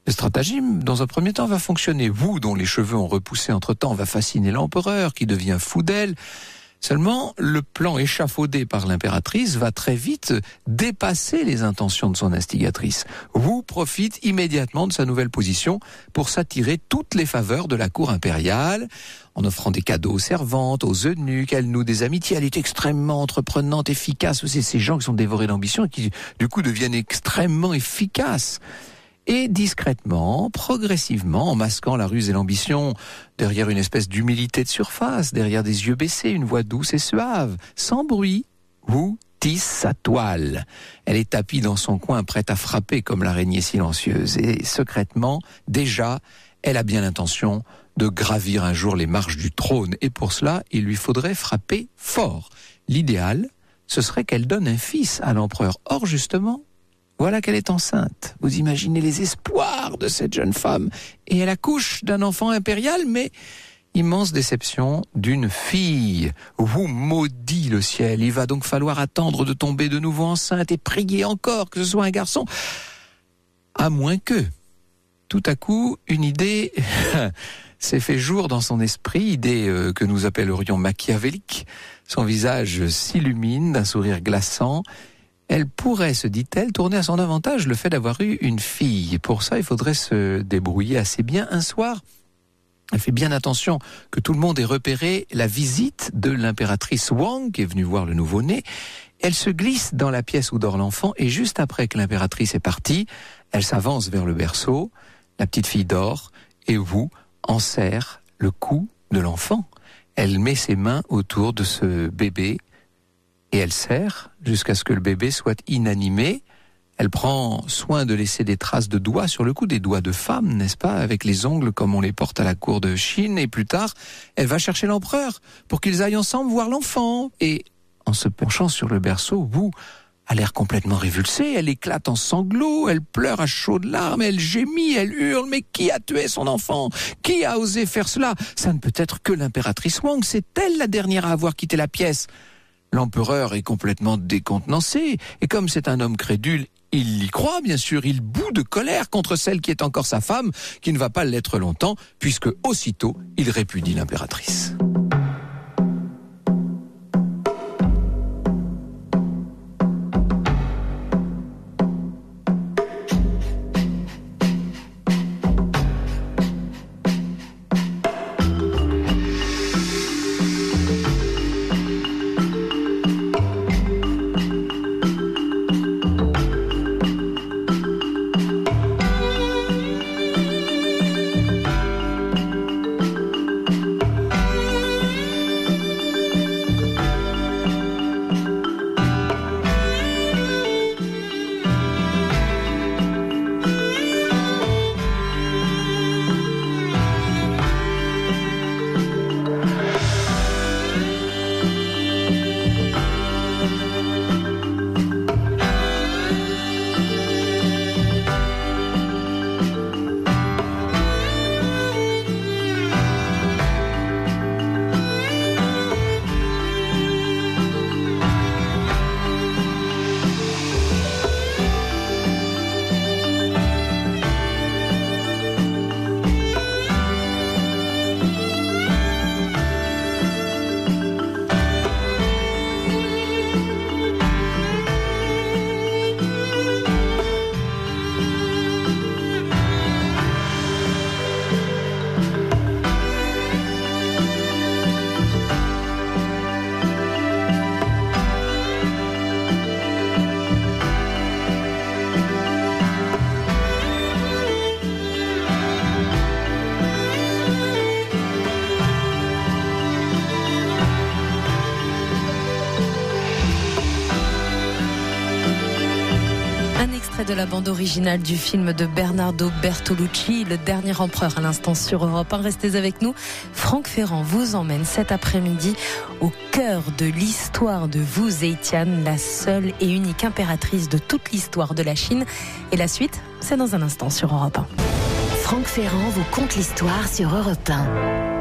Le 0.06 0.12
stratagème, 0.12 0.84
dans 0.84 1.02
un 1.02 1.08
premier 1.08 1.32
temps, 1.32 1.46
va 1.46 1.60
fonctionner. 1.60 2.10
Vous, 2.10 2.42
dont 2.42 2.56
les 2.56 2.66
cheveux 2.66 2.98
ont 2.98 3.08
repoussé 3.08 3.54
entre-temps, 3.54 3.94
va 3.94 4.06
fasciner 4.06 4.52
l'empereur, 4.52 5.14
qui 5.14 5.26
devient 5.26 5.58
fou 5.60 5.82
d'elle. 5.82 6.16
Seulement, 6.82 7.34
le 7.38 7.62
plan 7.62 7.98
échafaudé 7.98 8.66
par 8.66 8.86
l'impératrice 8.86 9.56
va 9.56 9.72
très 9.72 9.96
vite 9.96 10.34
dépasser 10.68 11.46
les 11.46 11.62
intentions 11.62 12.10
de 12.10 12.18
son 12.18 12.34
instigatrice. 12.34 13.06
Wu 13.34 13.64
profite 13.66 14.20
immédiatement 14.26 14.88
de 14.88 14.92
sa 14.92 15.06
nouvelle 15.06 15.30
position 15.30 15.80
pour 16.12 16.28
s'attirer 16.28 16.82
toutes 16.90 17.16
les 17.16 17.26
faveurs 17.26 17.70
de 17.70 17.78
la 17.78 17.88
cour 17.88 18.10
impériale. 18.10 18.90
En 19.36 19.46
offrant 19.46 19.72
des 19.72 19.82
cadeaux 19.82 20.12
aux 20.12 20.20
servantes, 20.20 20.84
aux 20.84 21.08
eunuques, 21.08 21.54
elle 21.54 21.72
noue 21.72 21.86
des 21.86 22.04
amitiés, 22.04 22.36
elle 22.36 22.44
est 22.44 22.58
extrêmement 22.58 23.22
entreprenante, 23.22 23.90
efficace. 23.90 24.46
C'est 24.46 24.62
ces 24.62 24.80
gens 24.80 24.98
qui 24.98 25.06
sont 25.06 25.14
dévorés 25.14 25.48
d'ambition 25.48 25.86
et 25.86 25.90
qui, 25.90 26.12
du 26.38 26.50
coup, 26.50 26.62
deviennent 26.62 26.94
extrêmement 26.94 27.74
efficaces 27.74 28.60
et 29.28 29.48
discrètement, 29.48 30.50
progressivement, 30.50 31.52
en 31.52 31.56
masquant 31.56 31.96
la 31.96 32.08
ruse 32.08 32.30
et 32.30 32.34
l'ambition, 32.34 32.94
derrière 33.38 33.70
une 33.70 33.78
espèce 33.78 34.10
d'humilité 34.10 34.64
de 34.64 34.70
surface, 34.70 35.34
derrière 35.34 35.64
des 35.64 35.88
yeux 35.88 35.96
baissés, 35.96 36.30
une 36.30 36.44
voix 36.44 36.64
douce 36.64 36.94
et 36.94 37.00
suave, 37.00 37.58
sans 37.76 38.04
bruit, 38.04 38.46
ou 38.90 39.18
tisse 39.40 39.64
sa 39.64 39.94
toile. 39.94 40.66
Elle 41.06 41.18
est 41.18 41.32
tapie 41.32 41.62
dans 41.62 41.76
son 41.76 41.98
coin, 41.98 42.24
prête 42.24 42.50
à 42.50 42.56
frapper 42.56 43.02
comme 43.02 43.24
l'araignée 43.24 43.62
silencieuse, 43.62 44.38
et 44.38 44.64
secrètement, 44.64 45.40
déjà, 45.68 46.20
elle 46.62 46.78
a 46.78 46.84
bien 46.84 47.02
l'intention 47.02 47.64
de 47.98 48.08
gravir 48.08 48.64
un 48.64 48.74
jour 48.74 48.96
les 48.96 49.06
marches 49.06 49.38
du 49.38 49.52
trône, 49.52 49.96
et 50.02 50.10
pour 50.10 50.34
cela, 50.34 50.64
il 50.72 50.84
lui 50.84 50.96
faudrait 50.96 51.36
frapper 51.36 51.88
fort. 51.96 52.50
L'idéal, 52.88 53.50
ce 53.88 54.02
serait 54.02 54.24
qu'elle 54.24 54.48
donne 54.48 54.68
un 54.68 54.78
fils 54.78 55.22
à 55.24 55.34
l'empereur. 55.34 55.78
Or, 55.86 56.06
justement, 56.06 56.62
voilà 57.20 57.42
qu'elle 57.42 57.56
est 57.56 57.70
enceinte. 57.70 58.36
Vous 58.42 58.58
imaginez 58.58 59.02
les 59.02 59.22
espoirs 59.22 59.98
de 59.98 60.08
cette 60.08 60.34
jeune 60.34 60.54
femme. 60.54 60.90
Et 61.28 61.38
elle 61.38 61.50
accouche 61.50 62.04
d'un 62.04 62.22
enfant 62.22 62.50
impérial, 62.50 63.02
mais 63.08 63.32
immense 63.94 64.34
déception 64.34 65.04
d'une 65.16 65.50
fille. 65.50 66.32
Vous 66.58 66.88
maudit 66.88 67.70
le 67.70 67.82
ciel. 67.82 68.22
Il 68.22 68.32
va 68.32 68.46
donc 68.46 68.66
falloir 68.66 69.00
attendre 69.00 69.46
de 69.46 69.54
tomber 69.54 69.90
de 69.90 70.00
nouveau 70.00 70.26
enceinte 70.26 70.72
et 70.72 70.78
prier 70.78 71.26
encore 71.26 71.70
que 71.70 71.80
ce 71.84 71.92
soit 71.92 72.06
un 72.06 72.12
garçon. 72.12 72.46
À 73.76 73.90
moins 73.90 74.18
que, 74.18 74.44
tout 75.30 75.44
à 75.46 75.56
coup, 75.56 75.98
une 76.08 76.24
idée 76.24 76.74
s'est 77.80 78.00
fait 78.00 78.18
jour 78.18 78.48
dans 78.48 78.62
son 78.62 78.80
esprit, 78.80 79.24
idée 79.24 79.68
euh, 79.68 79.94
que 79.94 80.06
nous 80.06 80.26
appellerions 80.26 80.78
machiavélique. 80.78 81.68
Son 82.08 82.24
visage 82.24 82.88
s'illumine 82.88 83.74
d'un 83.74 83.86
sourire 83.86 84.22
glaçant 84.22 84.84
elle 85.54 85.68
pourrait, 85.68 86.16
se 86.16 86.26
dit-elle, 86.26 86.72
tourner 86.72 86.98
à 86.98 87.04
son 87.04 87.20
avantage 87.20 87.68
le 87.68 87.76
fait 87.76 87.90
d'avoir 87.90 88.20
eu 88.22 88.40
une 88.42 88.58
fille. 88.58 89.20
Pour 89.20 89.44
ça, 89.44 89.60
il 89.60 89.64
faudrait 89.64 89.94
se 89.94 90.42
débrouiller 90.42 90.98
assez 90.98 91.22
bien. 91.22 91.48
Un 91.52 91.62
soir, 91.62 92.02
elle 92.92 93.00
fait 93.00 93.12
bien 93.12 93.32
attention 93.32 93.78
que 94.10 94.20
tout 94.20 94.34
le 94.34 94.40
monde 94.40 94.58
ait 94.58 94.66
repéré 94.66 95.28
la 95.32 95.46
visite 95.46 96.10
de 96.16 96.32
l'impératrice 96.32 97.12
Wang, 97.12 97.52
qui 97.52 97.62
est 97.62 97.66
venue 97.66 97.84
voir 97.84 98.08
le 98.08 98.16
nouveau-né. 98.16 98.64
Elle 99.20 99.36
se 99.36 99.52
glisse 99.52 99.94
dans 99.94 100.10
la 100.10 100.24
pièce 100.24 100.52
où 100.54 100.58
dort 100.58 100.76
l'enfant 100.76 101.14
et 101.18 101.30
juste 101.30 101.60
après 101.60 101.88
que 101.88 102.00
l'impératrice 102.00 102.56
est 102.56 102.60
partie, 102.60 103.06
elle 103.52 103.64
s'avance 103.64 104.10
vers 104.10 104.26
le 104.26 104.34
berceau. 104.34 104.90
La 105.38 105.46
petite 105.46 105.68
fille 105.68 105.86
dort 105.86 106.32
et 106.66 106.80
Wu 106.80 107.10
en 107.48 107.60
serre 107.60 108.24
le 108.40 108.50
cou 108.50 108.88
de 109.12 109.20
l'enfant. 109.20 109.66
Elle 110.16 110.40
met 110.40 110.56
ses 110.56 110.76
mains 110.76 111.04
autour 111.10 111.54
de 111.54 111.64
ce 111.64 112.08
bébé 112.08 112.58
et 113.54 113.60
elle 113.60 113.72
serre 113.72 114.32
jusqu'à 114.44 114.76
ce 114.76 114.84
que 114.84 114.94
le 114.94 115.00
bébé 115.00 115.32
soit 115.32 115.60
inanimé. 115.68 116.44
Elle 116.98 117.10
prend 117.10 117.68
soin 117.68 118.06
de 118.06 118.14
laisser 118.14 118.44
des 118.44 118.58
traces 118.58 118.90
de 118.90 118.98
doigts 118.98 119.28
sur 119.28 119.44
le 119.44 119.54
cou, 119.54 119.68
des 119.68 119.80
doigts 119.80 120.02
de 120.02 120.12
femme, 120.12 120.54
n'est-ce 120.54 120.78
pas, 120.78 120.96
avec 120.96 121.24
les 121.24 121.46
ongles 121.46 121.72
comme 121.72 121.96
on 121.96 122.02
les 122.02 122.14
porte 122.14 122.40
à 122.40 122.44
la 122.44 122.56
cour 122.56 122.82
de 122.82 122.96
Chine. 122.96 123.38
Et 123.38 123.48
plus 123.48 123.66
tard, 123.66 123.94
elle 124.36 124.48
va 124.48 124.58
chercher 124.58 124.88
l'empereur 124.88 125.40
pour 125.68 125.82
qu'ils 125.82 126.02
aillent 126.02 126.16
ensemble 126.16 126.52
voir 126.52 126.68
l'enfant. 126.68 127.32
Et 127.40 127.64
en 128.06 128.14
se 128.14 128.28
penchant 128.28 128.70
sur 128.70 128.90
le 128.90 129.00
berceau, 129.00 129.48
vous, 129.52 129.72
a 130.26 130.36
l'air 130.36 130.54
complètement 130.54 130.96
révulsée, 130.96 131.54
elle 131.56 131.70
éclate 131.70 132.08
en 132.08 132.16
sanglots, 132.16 132.90
elle 132.90 133.02
pleure 133.02 133.42
à 133.42 133.46
chaudes 133.46 133.86
larmes, 133.86 134.22
elle 134.22 134.40
gémit, 134.40 134.94
elle 134.94 135.14
hurle, 135.14 135.50
mais 135.50 135.62
qui 135.62 135.92
a 135.92 136.00
tué 136.00 136.28
son 136.28 136.48
enfant? 136.48 136.90
Qui 137.22 137.44
a 137.44 137.60
osé 137.60 137.86
faire 137.86 138.08
cela? 138.08 138.34
Ça 138.56 138.72
ne 138.72 138.80
peut 138.80 138.94
être 138.96 139.22
que 139.22 139.34
l'impératrice 139.34 140.02
Wang, 140.02 140.24
c'est 140.24 140.46
elle 140.58 140.78
la 140.78 140.88
dernière 140.88 141.26
à 141.26 141.32
avoir 141.32 141.56
quitté 141.56 141.76
la 141.76 141.88
pièce. 141.88 142.28
L'empereur 142.94 143.56
est 143.56 143.64
complètement 143.64 144.18
décontenancé, 144.18 145.18
et 145.42 145.48
comme 145.48 145.68
c'est 145.68 145.88
un 145.88 146.00
homme 146.00 146.16
crédule, 146.16 146.68
il 146.92 147.24
y 147.24 147.28
croit, 147.30 147.60
bien 147.62 147.76
sûr, 147.76 148.06
il 148.06 148.22
bout 148.22 148.52
de 148.52 148.62
colère 148.62 149.10
contre 149.10 149.36
celle 149.36 149.62
qui 149.62 149.72
est 149.72 149.82
encore 149.82 150.06
sa 150.06 150.22
femme, 150.22 150.52
qui 150.80 150.94
ne 150.94 151.00
va 151.00 151.10
pas 151.10 151.26
l'être 151.26 151.58
longtemps, 151.58 151.96
puisque 152.20 152.50
aussitôt 152.64 153.18
il 153.36 153.50
répudie 153.50 153.96
l'impératrice. 153.96 154.76
La 267.44 267.50
bande 267.50 267.68
originale 267.68 268.22
du 268.22 268.38
film 268.38 268.72
de 268.72 268.86
Bernardo 268.86 269.52
Bertolucci, 269.62 270.46
Le 270.46 270.58
Dernier 270.58 270.98
Empereur, 270.98 271.38
à 271.38 271.42
l'instant 271.42 271.76
sur 271.76 272.06
Europe 272.06 272.32
1. 272.32 272.38
Restez 272.38 272.78
avec 272.78 273.02
nous. 273.02 273.14
Franck 273.52 273.86
Ferrand 273.86 274.22
vous 274.22 274.56
emmène 274.56 274.86
cet 274.86 275.12
après-midi 275.12 275.76
au 276.22 276.32
cœur 276.52 276.84
de 276.98 277.06
l'histoire 277.06 277.90
de 277.90 278.00
Wu 278.00 278.32
Zetian, 278.32 278.88
la 279.04 279.18
seule 279.18 279.74
et 279.82 279.92
unique 279.92 280.24
impératrice 280.24 280.88
de 280.88 280.98
toute 280.98 281.32
l'histoire 281.32 281.74
de 281.74 281.84
la 281.84 281.96
Chine. 281.96 282.24
Et 282.72 282.78
la 282.78 282.88
suite, 282.88 283.20
c'est 283.42 283.58
dans 283.58 283.76
un 283.76 283.82
instant 283.82 284.10
sur 284.10 284.34
Europe 284.34 284.60
1. 284.60 284.66
Franck 285.42 285.66
Ferrand 285.66 286.10
vous 286.12 286.24
conte 286.32 286.56
l'histoire 286.56 287.10
sur 287.10 287.36
Europe 287.36 287.70
1. 287.70 288.33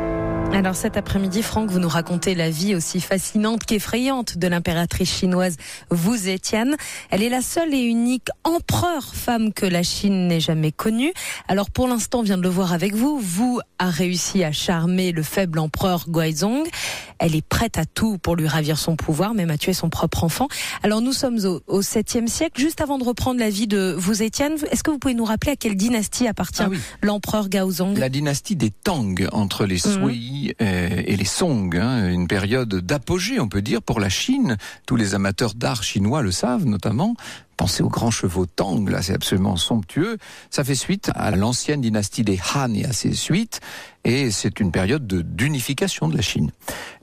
Alors 0.54 0.74
cet 0.74 0.98
après-midi, 0.98 1.42
Franck, 1.42 1.70
vous 1.70 1.78
nous 1.78 1.88
racontez 1.88 2.34
la 2.34 2.50
vie 2.50 2.74
aussi 2.74 3.00
fascinante 3.00 3.64
qu'effrayante 3.64 4.36
de 4.36 4.48
l'impératrice 4.48 5.10
chinoise 5.10 5.56
Wu 5.90 6.16
Zetian. 6.18 6.72
Elle 7.10 7.22
est 7.22 7.30
la 7.30 7.40
seule 7.40 7.72
et 7.72 7.80
unique 7.80 8.28
empereur 8.44 9.14
femme 9.14 9.54
que 9.54 9.64
la 9.64 9.82
Chine 9.82 10.28
n'ait 10.28 10.40
jamais 10.40 10.70
connue. 10.70 11.12
Alors 11.48 11.70
pour 11.70 11.88
l'instant, 11.88 12.20
on 12.20 12.22
vient 12.22 12.36
de 12.36 12.42
le 12.42 12.50
voir 12.50 12.74
avec 12.74 12.94
vous, 12.94 13.18
Wu 13.18 13.60
a 13.78 13.88
réussi 13.88 14.44
à 14.44 14.52
charmer 14.52 15.12
le 15.12 15.22
faible 15.22 15.58
empereur 15.58 16.04
Guizhong. 16.08 16.68
Elle 17.18 17.34
est 17.34 17.46
prête 17.46 17.78
à 17.78 17.86
tout 17.86 18.18
pour 18.18 18.36
lui 18.36 18.46
ravir 18.46 18.78
son 18.78 18.94
pouvoir, 18.94 19.32
même 19.32 19.50
à 19.50 19.56
tuer 19.56 19.72
son 19.72 19.88
propre 19.88 20.22
enfant. 20.22 20.48
Alors 20.82 21.00
nous 21.00 21.12
sommes 21.12 21.38
au, 21.66 21.80
7e 21.80 22.26
siècle. 22.26 22.60
Juste 22.60 22.82
avant 22.82 22.98
de 22.98 23.04
reprendre 23.04 23.40
la 23.40 23.48
vie 23.48 23.66
de 23.66 23.96
Wu 23.98 24.16
Zetian, 24.16 24.56
est-ce 24.70 24.82
que 24.82 24.90
vous 24.90 24.98
pouvez 24.98 25.14
nous 25.14 25.24
rappeler 25.24 25.52
à 25.52 25.56
quelle 25.56 25.76
dynastie 25.76 26.28
appartient 26.28 26.62
ah 26.62 26.68
l'empereur 27.00 27.48
Gaozong 27.48 27.96
La 27.96 28.10
dynastie 28.10 28.54
des 28.54 28.70
Tang, 28.70 29.14
entre 29.32 29.64
les 29.64 29.76
mhm. 29.76 30.08
Sui 30.08 30.41
euh, 30.60 31.02
et 31.06 31.16
les 31.16 31.24
Song, 31.24 31.76
hein, 31.76 32.08
une 32.08 32.28
période 32.28 32.74
d'apogée, 32.74 33.40
on 33.40 33.48
peut 33.48 33.62
dire, 33.62 33.82
pour 33.82 34.00
la 34.00 34.08
Chine. 34.08 34.56
Tous 34.86 34.96
les 34.96 35.14
amateurs 35.14 35.54
d'art 35.54 35.82
chinois 35.82 36.22
le 36.22 36.30
savent, 36.30 36.66
notamment. 36.66 37.14
Pensez 37.56 37.82
aux 37.82 37.88
grands 37.88 38.10
chevaux 38.10 38.46
Tang, 38.46 38.88
là, 38.88 39.02
c'est 39.02 39.14
absolument 39.14 39.56
somptueux. 39.56 40.18
Ça 40.50 40.64
fait 40.64 40.74
suite 40.74 41.10
à 41.14 41.30
l'ancienne 41.32 41.80
dynastie 41.80 42.24
des 42.24 42.40
Han 42.54 42.74
et 42.74 42.84
à 42.84 42.92
ses 42.92 43.14
suites 43.14 43.60
et 44.04 44.30
c'est 44.30 44.58
une 44.58 44.72
période 44.72 45.06
d'unification 45.06 46.08
de, 46.08 46.16
la 46.16 46.22
Chine. 46.22 46.50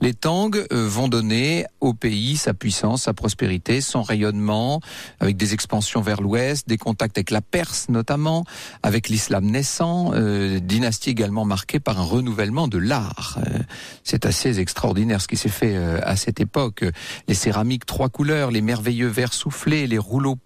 Les 0.00 0.12
Tang 0.12 0.54
euh, 0.54 0.86
vont 0.86 1.08
donner 1.08 1.66
au 1.80 1.94
pays 1.94 2.36
sa 2.36 2.52
puissance, 2.52 3.02
sa 3.04 3.14
prospérité, 3.14 3.80
son 3.80 4.02
rayonnement, 4.02 4.80
avec 5.18 5.36
des 5.36 5.54
expansions 5.54 6.02
vers 6.02 6.20
l'ouest, 6.20 6.68
des 6.68 6.76
contacts 6.76 7.16
avec 7.16 7.30
la 7.30 7.40
Perse 7.40 7.88
notamment, 7.88 8.44
avec 8.82 9.08
l'islam 9.08 9.46
naissant, 9.46 10.12
euh, 10.14 10.60
dynastie 10.60 11.10
également 11.10 11.44
marquée 11.44 11.80
par 11.80 11.98
un 11.98 12.04
renouvellement 12.04 12.68
de 12.68 12.78
l'art. 12.78 13.38
Euh, 13.38 13.58
c'est 14.04 14.26
assez 14.26 14.60
extraordinaire 14.60 15.22
ce 15.22 15.28
qui 15.28 15.36
s'est 15.36 15.48
fait 15.48 15.76
à 15.76 16.16
cette 16.16 16.40
époque. 16.40 16.84
Les 17.28 17.34
céramiques 17.34 17.86
trois 17.86 18.08
couleurs, 18.08 18.50
les 18.50 18.60
merveilleux 18.60 19.08
verres 19.08 19.32
soufflés, 19.32 19.86
les 19.86 19.98
rouleaux 19.98 20.36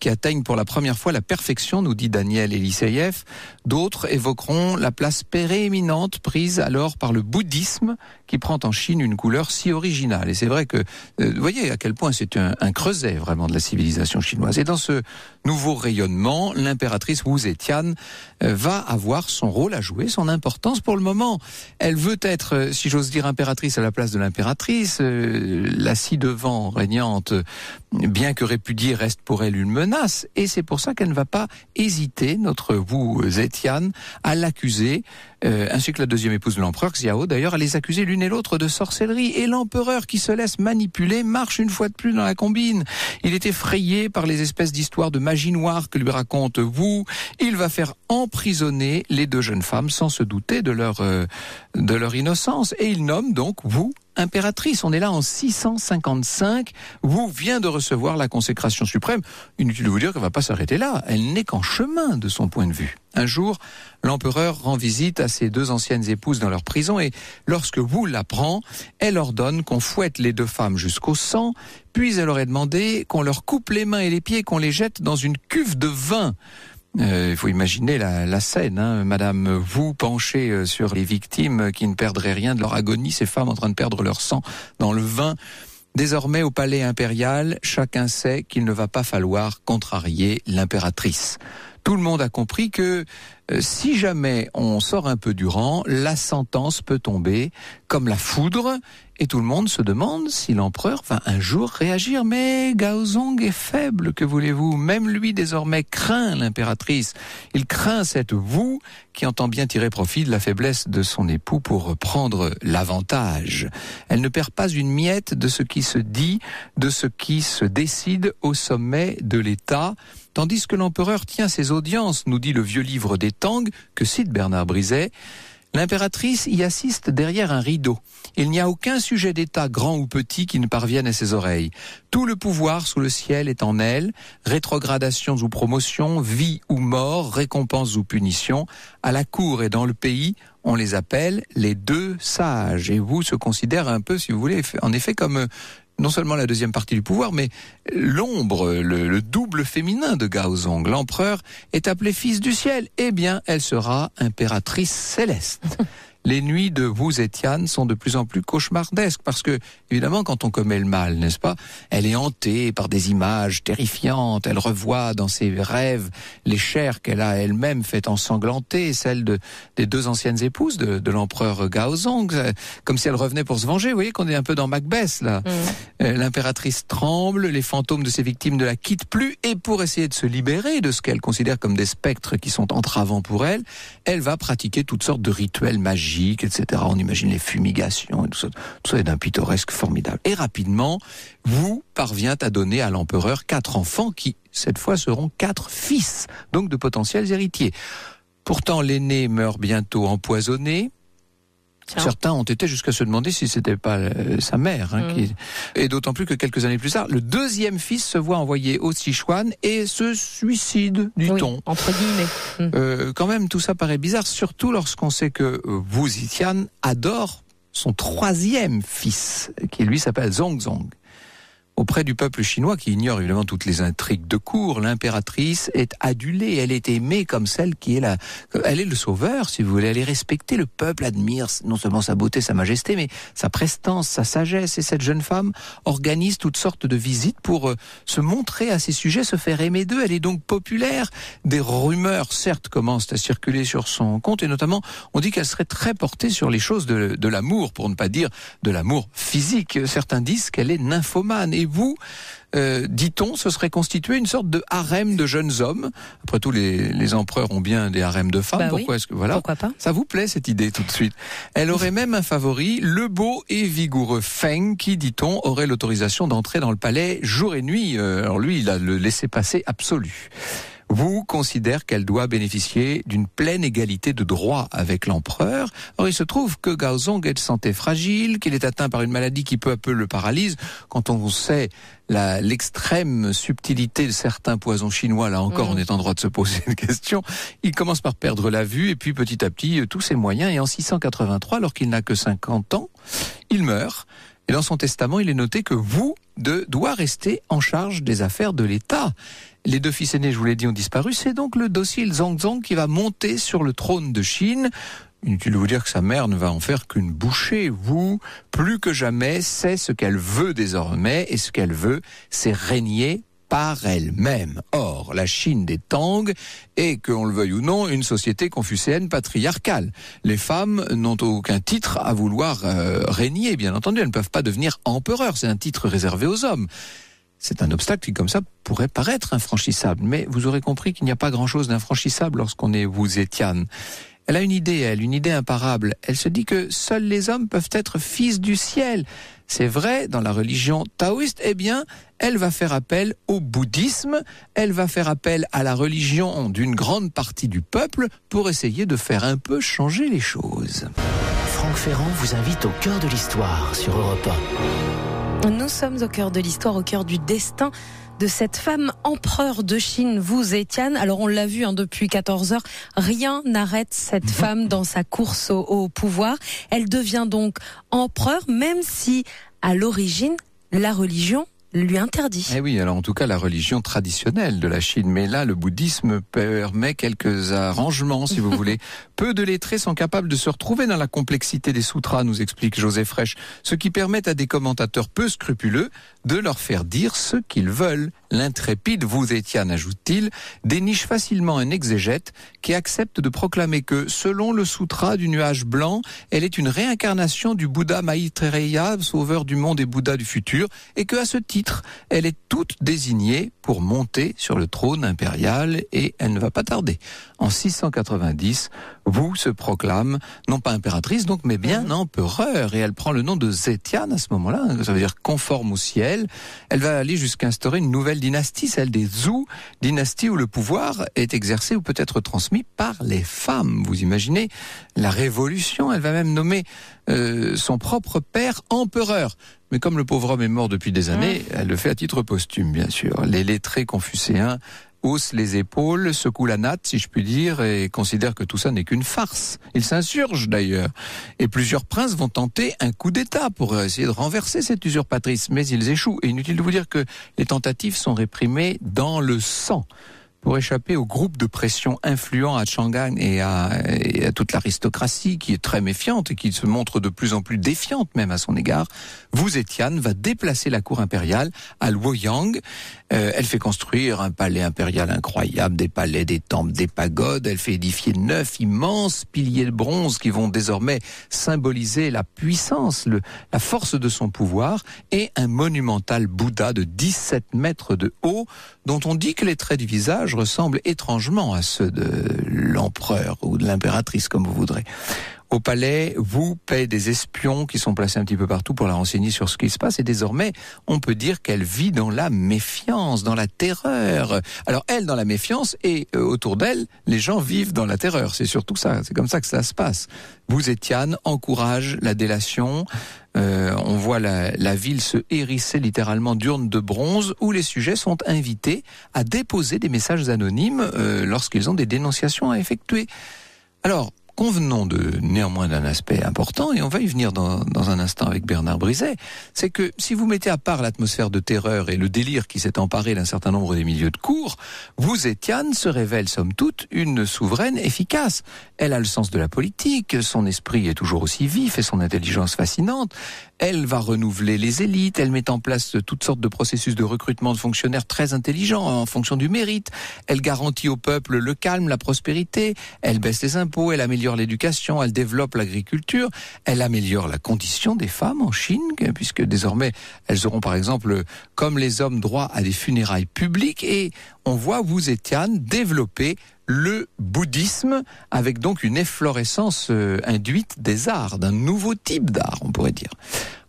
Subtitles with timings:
[0.00, 3.24] qui atteignent pour la première fois la perfection, nous dit Daniel Eliseyev.
[3.66, 7.96] D'autres évoqueront la place péréminente prise alors par le bouddhisme
[8.28, 10.28] qui prend en Chine une couleur si originale.
[10.28, 10.76] Et c'est vrai que,
[11.20, 14.58] euh, vous voyez à quel point c'est un, creuset vraiment de la civilisation chinoise.
[14.58, 15.02] Et dans ce
[15.44, 17.94] nouveau rayonnement, l'impératrice Wu Zetian
[18.44, 21.40] euh, va avoir son rôle à jouer, son importance pour le moment.
[21.80, 25.00] Elle veut être, euh, si j'ose dire, impératrice à la place de l'impératrice.
[25.00, 27.32] la ci-devant régnante,
[27.92, 30.28] bien que répudiée, reste pour elle une menace.
[30.36, 33.55] Et c'est pour ça qu'elle ne va pas hésiter, notre Wu Zetian,
[34.22, 35.02] à l'accuser
[35.44, 38.28] euh, ainsi que la deuxième épouse de l'empereur, Xiao, d'ailleurs, à les accuser l'une et
[38.28, 39.32] l'autre de sorcellerie.
[39.36, 42.84] Et l'empereur qui se laisse manipuler marche une fois de plus dans la combine.
[43.22, 47.04] Il est effrayé par les espèces d'histoires de magie noire que lui raconte Wu.
[47.38, 51.26] Il va faire emprisonner les deux jeunes femmes sans se douter de leur, euh,
[51.74, 52.74] de leur innocence.
[52.78, 54.84] Et il nomme donc Wu impératrice.
[54.84, 56.70] On est là en 655.
[57.02, 59.20] Wu vient de recevoir la consécration suprême.
[59.58, 61.02] Inutile de vous dire qu'elle va pas s'arrêter là.
[61.06, 62.96] Elle n'est qu'en chemin de son point de vue.
[63.14, 63.56] Un jour,
[64.04, 67.12] l'empereur rend visite à ses deux anciennes épouses dans leur prison et
[67.46, 68.60] lorsque Wu l'apprend,
[68.98, 71.54] elle ordonne qu'on fouette les deux femmes jusqu'au sang,
[71.94, 75.00] puis elle aurait demandé qu'on leur coupe les mains et les pieds, qu'on les jette
[75.00, 76.34] dans une cuve de vin.
[76.98, 79.04] Euh, il faut imaginer la, scène, hein.
[79.04, 83.26] Madame vous penchée euh, sur les victimes qui ne perdraient rien de leur agonie, ces
[83.26, 84.42] femmes en train de perdre leur sang
[84.78, 85.34] dans le vin.
[85.94, 91.38] Désormais, au palais impérial, chacun sait qu'il ne va pas falloir contrarier l'impératrice
[91.86, 93.04] tout le monde a compris que
[93.52, 97.52] euh, si jamais on sort un peu du rang, la sentence peut tomber
[97.86, 98.80] comme la foudre
[99.20, 102.24] et tout le monde se demande si l'empereur va un jour réagir.
[102.24, 104.76] Mais Gaozong est faible, que voulez-vous?
[104.76, 107.14] Même lui désormais craint l'impératrice.
[107.54, 108.80] Il craint cette vous
[109.12, 113.70] qui entend bien tirer profit de la faiblesse de son époux pour prendre l'avantage.
[114.08, 116.40] Elle ne perd pas une miette de ce qui se dit,
[116.76, 119.94] de ce qui se décide au sommet de l'État.
[120.36, 124.28] Tandis que l'empereur tient ses audiences, nous dit le vieux livre des Tang que cite
[124.28, 125.10] Bernard Briset,
[125.72, 127.98] L'impératrice y assiste derrière un rideau.
[128.36, 131.70] Il n'y a aucun sujet d'État, grand ou petit, qui ne parvienne à ses oreilles.
[132.10, 134.12] Tout le pouvoir sous le ciel est en elle,
[134.44, 138.66] rétrogradations ou promotions, vie ou mort, récompenses ou punitions.
[139.02, 142.90] À la cour et dans le pays, on les appelle les deux sages.
[142.90, 145.46] Et vous se considère un peu, si vous voulez, en effet comme
[145.98, 147.48] non seulement la deuxième partie du pouvoir, mais
[147.92, 150.86] l'ombre, le, double féminin de Gaozong.
[150.86, 151.40] L'empereur
[151.72, 152.88] est appelé fils du ciel.
[152.98, 155.78] Eh bien, elle sera impératrice céleste.
[156.26, 159.60] Les nuits de vous et Tian sont de plus en plus cauchemardesques parce que,
[159.92, 161.54] évidemment, quand on commet le mal, n'est-ce pas,
[161.88, 164.44] elle est hantée par des images terrifiantes.
[164.48, 166.10] Elle revoit dans ses rêves
[166.44, 169.38] les chairs qu'elle a elle-même fait ensanglanter, celles de,
[169.76, 172.52] des deux anciennes épouses de, de l'empereur Gaozong,
[172.82, 173.90] comme si elle revenait pour se venger.
[173.90, 175.40] Vous voyez qu'on est un peu dans Macbeth, là.
[175.40, 176.02] Mm.
[176.02, 180.08] Euh, l'impératrice tremble, les fantômes de ses victimes ne la quittent plus et pour essayer
[180.08, 183.62] de se libérer de ce qu'elle considère comme des spectres qui sont entravants pour elle,
[184.04, 186.82] elle va pratiquer toutes sortes de rituels magiques etc.
[186.86, 188.48] On imagine les fumigations et tout ça.
[188.82, 190.18] Tout ça est d'un pittoresque formidable.
[190.24, 190.98] Et rapidement,
[191.44, 196.68] vous parvient à donner à l'empereur quatre enfants qui, cette fois, seront quatre fils, donc
[196.68, 197.72] de potentiels héritiers.
[198.44, 200.90] Pourtant, l'aîné meurt bientôt empoisonné.
[201.86, 204.94] Certains ont été jusqu'à se demander si c'était pas euh, sa mère.
[204.94, 205.22] Hein, qui...
[205.22, 205.34] Mm.
[205.76, 208.92] Et d'autant plus que quelques années plus tard, le deuxième fils se voit envoyé au
[208.92, 211.60] Sichuan et se suicide du oui, ton.
[211.64, 212.26] Entre guillemets.
[212.58, 212.70] Mm.
[212.74, 217.44] Euh, quand même, tout ça paraît bizarre, surtout lorsqu'on sait que euh, Wu Zetian adore
[217.72, 220.88] son troisième fils, qui lui s'appelle Zongzong.
[221.76, 226.56] Auprès du peuple chinois, qui ignore évidemment toutes les intrigues de cour, l'impératrice est adulée,
[226.56, 228.16] elle est aimée comme celle qui est la...
[228.64, 232.00] Elle est le sauveur, si vous voulez, elle est respectée, le peuple admire non seulement
[232.00, 235.52] sa beauté, sa majesté, mais sa prestance, sa sagesse, et cette jeune femme
[235.84, 239.84] organise toutes sortes de visites pour euh, se montrer à ses sujets, se faire aimer
[239.84, 241.10] d'eux, elle est donc populaire.
[241.44, 244.80] Des rumeurs, certes, commencent à circuler sur son compte, et notamment,
[245.12, 248.30] on dit qu'elle serait très portée sur les choses de, l'amour, pour ne pas dire
[248.62, 249.78] de l'amour physique.
[249.84, 251.96] Certains disent qu'elle est nymphomane, vous,
[252.54, 255.90] euh, dit-on, ce serait constitué une sorte de harem de jeunes hommes.
[256.22, 258.60] Après tout, les, empereurs ont bien des harems de femmes.
[258.60, 261.12] Bah Pourquoi est-ce que voilà Pourquoi pas Ça vous plaît cette idée tout de suite
[261.54, 266.60] Elle aurait même un favori, le beau et vigoureux Feng, qui, dit-on, aurait l'autorisation d'entrer
[266.60, 267.98] dans le palais jour et nuit.
[267.98, 270.30] Euh, alors lui, il a le laissé passer absolu.
[270.90, 275.68] Wu considère qu'elle doit bénéficier d'une pleine égalité de droit avec l'empereur.
[275.98, 279.10] Or, il se trouve que Gaozong est de santé fragile, qu'il est atteint par une
[279.10, 280.56] maladie qui peu à peu le paralyse.
[280.88, 281.70] Quand on sait
[282.08, 285.72] l'extrême subtilité de certains poisons chinois, là encore, mm.
[285.72, 287.22] on est en droit de se poser une question.
[287.64, 290.52] Il commence par perdre la vue et puis petit à petit euh, tous ses moyens.
[290.52, 292.90] Et en 683, alors qu'il n'a que 50 ans,
[293.50, 294.06] il meurt.
[294.48, 298.22] Et dans son testament, il est noté que Wu de, doit rester en charge des
[298.22, 299.12] affaires de l'État.
[299.64, 301.12] Les deux fils aînés, je vous l'ai dit, ont disparu.
[301.12, 304.70] C'est donc le docile Zhangzong qui va monter sur le trône de Chine.
[305.24, 307.68] Inutile de vous dire que sa mère ne va en faire qu'une bouchée.
[307.68, 308.20] Vous,
[308.52, 313.86] plus que jamais, sait ce qu'elle veut désormais, et ce qu'elle veut, c'est régner par
[313.86, 314.60] elle-même.
[314.72, 316.30] Or, la Chine des Tang
[316.76, 319.92] est, qu'on le veuille ou non, une société confucéenne patriarcale.
[320.24, 324.00] Les femmes n'ont aucun titre à vouloir euh, régner, bien entendu.
[324.00, 325.36] Elles ne peuvent pas devenir empereurs.
[325.36, 326.66] C'est un titre réservé aux hommes.
[327.38, 330.02] C'est un obstacle qui, comme ça, pourrait paraître infranchissable.
[330.02, 333.64] Mais vous aurez compris qu'il n'y a pas grand-chose d'infranchissable lorsqu'on est vous et Tian.
[334.26, 335.94] Elle a une idée, elle, une idée imparable.
[336.02, 339.04] Elle se dit que seuls les hommes peuvent être fils du ciel.
[339.46, 341.84] C'est vrai, dans la religion taoïste, eh bien,
[342.18, 344.22] elle va faire appel au bouddhisme,
[344.54, 348.96] elle va faire appel à la religion d'une grande partie du peuple pour essayer de
[348.96, 350.88] faire un peu changer les choses.
[351.48, 354.28] Franck Ferrand vous invite au cœur de l'histoire sur Europe
[355.44, 355.50] 1.
[355.50, 357.70] Nous sommes au cœur de l'histoire, au cœur du destin
[358.18, 360.96] de cette femme empereur de Chine, vous Étienne.
[360.96, 362.62] Alors on l'a vu hein, depuis 14 heures,
[362.96, 364.30] rien n'arrête cette mhm.
[364.30, 366.36] femme dans sa course au, pouvoir.
[366.70, 367.58] Elle devient donc
[367.90, 369.24] empereur, même si
[369.62, 370.36] à l'origine
[370.72, 371.46] la religion
[371.84, 372.48] lui interdit.
[372.54, 375.54] Eh oui, alors en tout cas la religion traditionnelle de la Chine, mais là le
[375.54, 378.78] bouddhisme permet quelques arrangements si vous voulez.
[379.16, 382.78] Peu de lettrés sont capables de se retrouver dans la complexité des sutras, nous explique
[382.78, 385.90] Joseph Frech, ce qui permet à des commentateurs peu scrupuleux
[386.24, 388.10] de leur faire dire ce qu'ils veulent.
[388.30, 390.30] L'intrépide vous Étienne, ajoute-t-il,
[390.64, 396.02] déniche facilement un exégète qui accepte de proclamer que, selon le sutra du nuage blanc,
[396.30, 401.04] elle est une réincarnation du Bouddha Maitreya, sauveur du monde et Bouddha du futur, et
[401.04, 401.65] que, à ce titre,
[402.08, 406.64] elle est toute désignée pour monter sur le trône impérial et elle ne va pas
[406.64, 406.98] tarder.
[407.38, 408.70] En 690,
[409.06, 411.92] vous se proclame, non pas impératrice donc, mais bien mhm.
[411.92, 415.72] empereur, et elle prend le nom de Zétiane à ce moment-là, ça veut dire conforme
[415.72, 416.26] au ciel.
[416.68, 419.46] Elle va aller jusqu'à instaurer une nouvelle dynastie, celle des Zhou,
[419.80, 423.84] dynastie où le pouvoir est exercé ou peut être transmis par les femmes.
[423.86, 424.48] Vous imaginez
[424.96, 426.64] la révolution Elle va même nommer
[427.08, 429.36] euh, son propre père empereur.
[429.72, 432.22] Mais comme le pauvre homme est mort depuis des années, elle le fait à titre
[432.22, 433.24] posthume, bien sûr.
[433.24, 434.58] Les lettrés confucéens
[435.02, 438.70] hausse les épaules, secoue la natte, si je puis dire, et considère que tout ça
[438.70, 439.58] n'est qu'une farce.
[439.74, 440.88] Il s'insurge d'ailleurs.
[441.38, 445.66] Et plusieurs princes vont tenter un coup d'État pour essayer de renverser cette usurpatrice, mais
[445.66, 446.18] ils échouent.
[446.22, 447.04] Et inutile de vous dire que
[447.38, 449.86] les tentatives sont réprimées dans le sang
[450.46, 453.68] pour échapper au groupe de pression influent à Shanghai et à,
[454.32, 458.14] toute l'aristocratie qui est très méfiante et qui se montre de plus en plus défiante
[458.14, 458.86] même à son égard,
[459.36, 462.60] Wu Zetian va déplacer la cour impériale à Luoyang.
[463.12, 467.48] Euh, elle fait construire un palais impérial incroyable, des palais, des temples, des pagodes.
[467.48, 473.08] Elle fait édifier neuf immenses piliers de bronze qui vont désormais symboliser la puissance,
[473.52, 478.46] la force de son pouvoir et un monumental Bouddha de 17 mètres de haut
[478.84, 482.06] dont on dit que les traits du visage ressemblent étrangement à ceux de
[482.46, 484.84] l'empereur ou de l'impératrice, comme vous voudrez.
[485.50, 488.94] Au palais, vous paie des espions qui sont placés un petit peu partout pour la
[488.94, 490.00] renseigner sur ce qui se passe.
[490.00, 490.52] Et désormais,
[490.88, 494.40] on peut dire qu'elle vit dans la méfiance, dans la terreur.
[494.66, 498.34] Alors elle dans la méfiance et euh, autour d'elle, les gens vivent dans la terreur.
[498.34, 499.02] C'est surtout ça.
[499.04, 500.08] C'est comme ça que ça se passe.
[500.48, 502.84] Vous, Étienne, encourage la délation.
[503.36, 507.96] Euh, on voit la, la, ville se hérisser littéralement d'urnes de bronze où les sujets
[507.96, 508.82] sont invités
[509.12, 513.06] à déposer des messages anonymes euh, lorsqu'ils ont des dénonciations à effectuer.
[513.82, 517.98] Alors, Convenons de néanmoins d'un aspect important, et on va y venir dans, dans un
[517.98, 519.16] instant avec Bernard Briset,
[519.54, 522.78] c'est que si vous mettez à part l'atmosphère de terreur et le délire qui s'est
[522.78, 524.56] emparé d'un certain nombre des milieux de cours,
[524.98, 528.42] vous, Étienne, se révèle somme toute une souveraine efficace.
[528.76, 532.00] Elle a le sens de la politique, son esprit est toujours aussi vif et son
[532.00, 533.14] intelligence fascinante.
[533.58, 537.54] Elle va renouveler les élites, elle met en place toutes sortes de processus de recrutement
[537.54, 539.90] de fonctionnaires très intelligents en fonction du mérite.
[540.26, 545.02] Elle garantit au peuple le calme, la prospérité, elle baisse les impôts, elle améliore l'éducation,
[545.02, 546.28] elle développe l'agriculture,
[546.64, 548.80] elle améliore la condition des femmes en Chine,
[549.14, 549.92] puisque désormais
[550.26, 551.22] elles auront par exemple,
[551.54, 554.10] comme les hommes, droit à des funérailles publiques et
[554.44, 556.36] on voit vous, Étienne, développer
[556.66, 562.72] le bouddhisme avec donc une efflorescence euh, induite des arts, d'un nouveau type d'art, on
[562.72, 563.10] pourrait dire.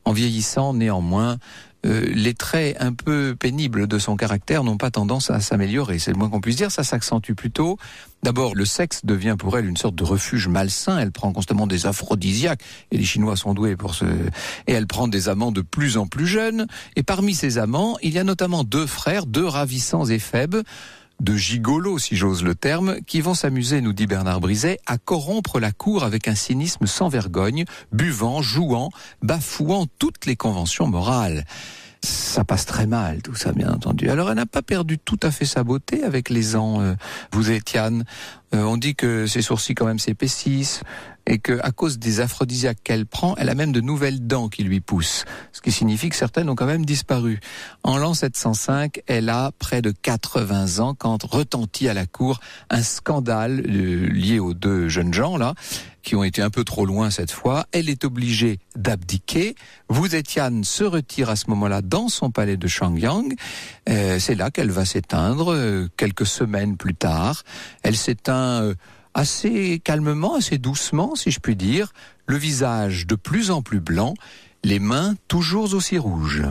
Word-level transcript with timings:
En 0.05 0.13
vieillissant, 0.13 0.73
néanmoins, 0.73 1.37
les 1.83 2.33
traits 2.33 2.75
un 2.79 2.93
peu 2.93 3.35
pénibles 3.39 3.87
de 3.87 3.99
son 3.99 4.15
caractère 4.15 4.63
n'ont 4.63 4.77
pas 4.77 4.91
tendance 4.91 5.29
à 5.29 5.39
s'améliorer. 5.39 5.99
C'est 5.99 6.11
le 6.11 6.17
moins 6.17 6.29
qu'on 6.29 6.41
puisse 6.41 6.55
dire. 6.55 6.71
Ça 6.71 6.83
s'accentue 6.83 7.33
plutôt. 7.33 7.77
D'abord, 8.23 8.55
le 8.55 8.65
sexe 8.65 9.05
devient 9.05 9.35
pour 9.37 9.57
elle 9.57 9.65
une 9.65 9.77
sorte 9.77 9.95
de 9.95 10.03
refuge 10.03 10.47
malsain. 10.47 10.97
Elle 10.97 11.11
prend 11.11 11.31
constamment 11.31 11.67
des 11.67 11.85
aphrodisiaques 11.85 12.61
et 12.91 12.97
les 12.97 13.05
Chinois 13.05 13.35
sont 13.35 13.53
doués 13.53 13.75
pour 13.75 13.95
ce. 13.95 14.05
Et 14.65 14.73
elle 14.73 14.87
prend 14.87 15.07
des 15.07 15.29
amants 15.29 15.51
de 15.51 15.61
plus 15.61 15.97
en 15.97 16.07
plus 16.07 16.27
jeunes. 16.27 16.67
Et 16.95 17.03
parmi 17.03 17.35
ces 17.35 17.57
amants, 17.57 17.97
il 18.01 18.13
y 18.13 18.19
a 18.19 18.23
notamment 18.23 18.63
deux 18.63 18.87
frères, 18.87 19.25
deux 19.25 19.45
ravissants 19.45 20.05
et 20.05 20.19
faibles 20.19 20.63
de 21.19 21.35
gigolos, 21.35 21.99
si 21.99 22.15
j'ose 22.15 22.43
le 22.43 22.55
terme, 22.55 22.97
qui 23.05 23.21
vont 23.21 23.33
s'amuser, 23.33 23.81
nous 23.81 23.93
dit 23.93 24.07
Bernard 24.07 24.39
Briset, 24.39 24.79
à 24.85 24.97
corrompre 24.97 25.59
la 25.59 25.71
cour 25.71 26.03
avec 26.03 26.27
un 26.27 26.35
cynisme 26.35 26.85
sans 26.85 27.09
vergogne, 27.09 27.65
buvant, 27.91 28.41
jouant, 28.41 28.89
bafouant 29.21 29.87
toutes 29.97 30.25
les 30.25 30.35
conventions 30.35 30.87
morales 30.87 31.43
ça 32.03 32.43
passe 32.43 32.65
très 32.65 32.85
mal, 32.85 33.21
tout 33.21 33.35
ça, 33.35 33.51
bien 33.51 33.71
entendu. 33.71 34.09
Alors, 34.09 34.29
elle 34.29 34.35
n'a 34.35 34.45
pas 34.45 34.61
perdu 34.61 34.97
tout 34.97 35.19
à 35.23 35.31
fait 35.31 35.45
sa 35.45 35.63
beauté 35.63 36.03
avec 36.03 36.29
les 36.29 36.55
ans. 36.55 36.81
Euh, 36.81 36.93
vous, 37.31 37.51
Étienne, 37.51 38.05
euh, 38.53 38.63
on 38.63 38.77
dit 38.77 38.95
que 38.95 39.27
ses 39.27 39.41
sourcils 39.41 39.75
quand 39.75 39.85
même 39.85 39.99
s'épaississent 39.99 40.81
et 41.27 41.39
que 41.39 41.59
à 41.61 41.71
cause 41.71 41.99
des 41.99 42.21
aphrodisiaques 42.21 42.81
qu'elle 42.83 43.05
prend, 43.05 43.35
elle 43.35 43.49
a 43.49 43.55
même 43.55 43.73
de 43.73 43.81
nouvelles 43.81 44.25
dents 44.25 44.47
qui 44.47 44.63
lui 44.63 44.79
poussent, 44.79 45.25
ce 45.51 45.61
qui 45.61 45.71
signifie 45.71 46.09
que 46.09 46.15
certaines 46.15 46.49
ont 46.49 46.55
quand 46.55 46.65
même 46.65 46.85
disparu. 46.85 47.39
En 47.83 47.97
l'an 47.97 48.13
705, 48.13 49.01
elle 49.07 49.29
a 49.29 49.51
près 49.59 49.81
de 49.81 49.91
80 49.91 50.79
ans 50.79 50.95
quand 50.97 51.23
retentit 51.23 51.89
à 51.89 51.93
la 51.93 52.05
cour 52.05 52.39
un 52.69 52.81
scandale 52.81 53.63
euh, 53.67 54.07
lié 54.07 54.39
aux 54.39 54.53
deux 54.53 54.87
jeunes 54.87 55.13
gens 55.13 55.37
là 55.37 55.53
qui 56.07 56.15
ont 56.15 56.23
été 56.23 56.41
un 56.41 56.49
peu 56.49 56.63
trop 56.63 56.85
loin 56.85 57.09
cette 57.09 57.31
fois. 57.31 57.65
Elle 57.73 57.89
est 57.89 58.05
obligée 58.05 58.59
d'abdiquer. 58.77 59.55
Wu 59.89 60.07
Zetian 60.07 60.63
se 60.63 60.85
retire 60.85 61.29
à 61.29 61.35
ce 61.35 61.49
moment-là 61.49 61.81
dans 61.81 62.07
son 62.07 62.31
palais 62.31 62.55
de 62.55 62.65
Shangyang. 62.65 63.35
Euh, 63.89 64.19
c'est 64.19 64.35
là 64.35 64.51
qu'elle 64.51 64.71
va 64.71 64.85
s'éteindre 64.85 65.53
euh, 65.53 65.87
quelques 65.97 66.25
semaines 66.25 66.77
plus 66.77 66.95
tard. 66.95 67.43
Elle 67.83 67.95
s'éteint 67.95 68.61
euh, 68.61 68.75
assez 69.13 69.79
calmement, 69.83 70.35
assez 70.35 70.57
doucement, 70.57 71.15
si 71.15 71.31
je 71.31 71.39
puis 71.39 71.55
dire, 71.55 71.93
le 72.25 72.37
visage 72.37 73.07
de 73.07 73.15
plus 73.15 73.51
en 73.51 73.61
plus 73.61 73.79
blanc 73.79 74.13
Les 74.63 74.79
mains 74.79 75.15
toujours 75.27 75.73
aussi 75.73 75.97
rouges. 75.97 76.43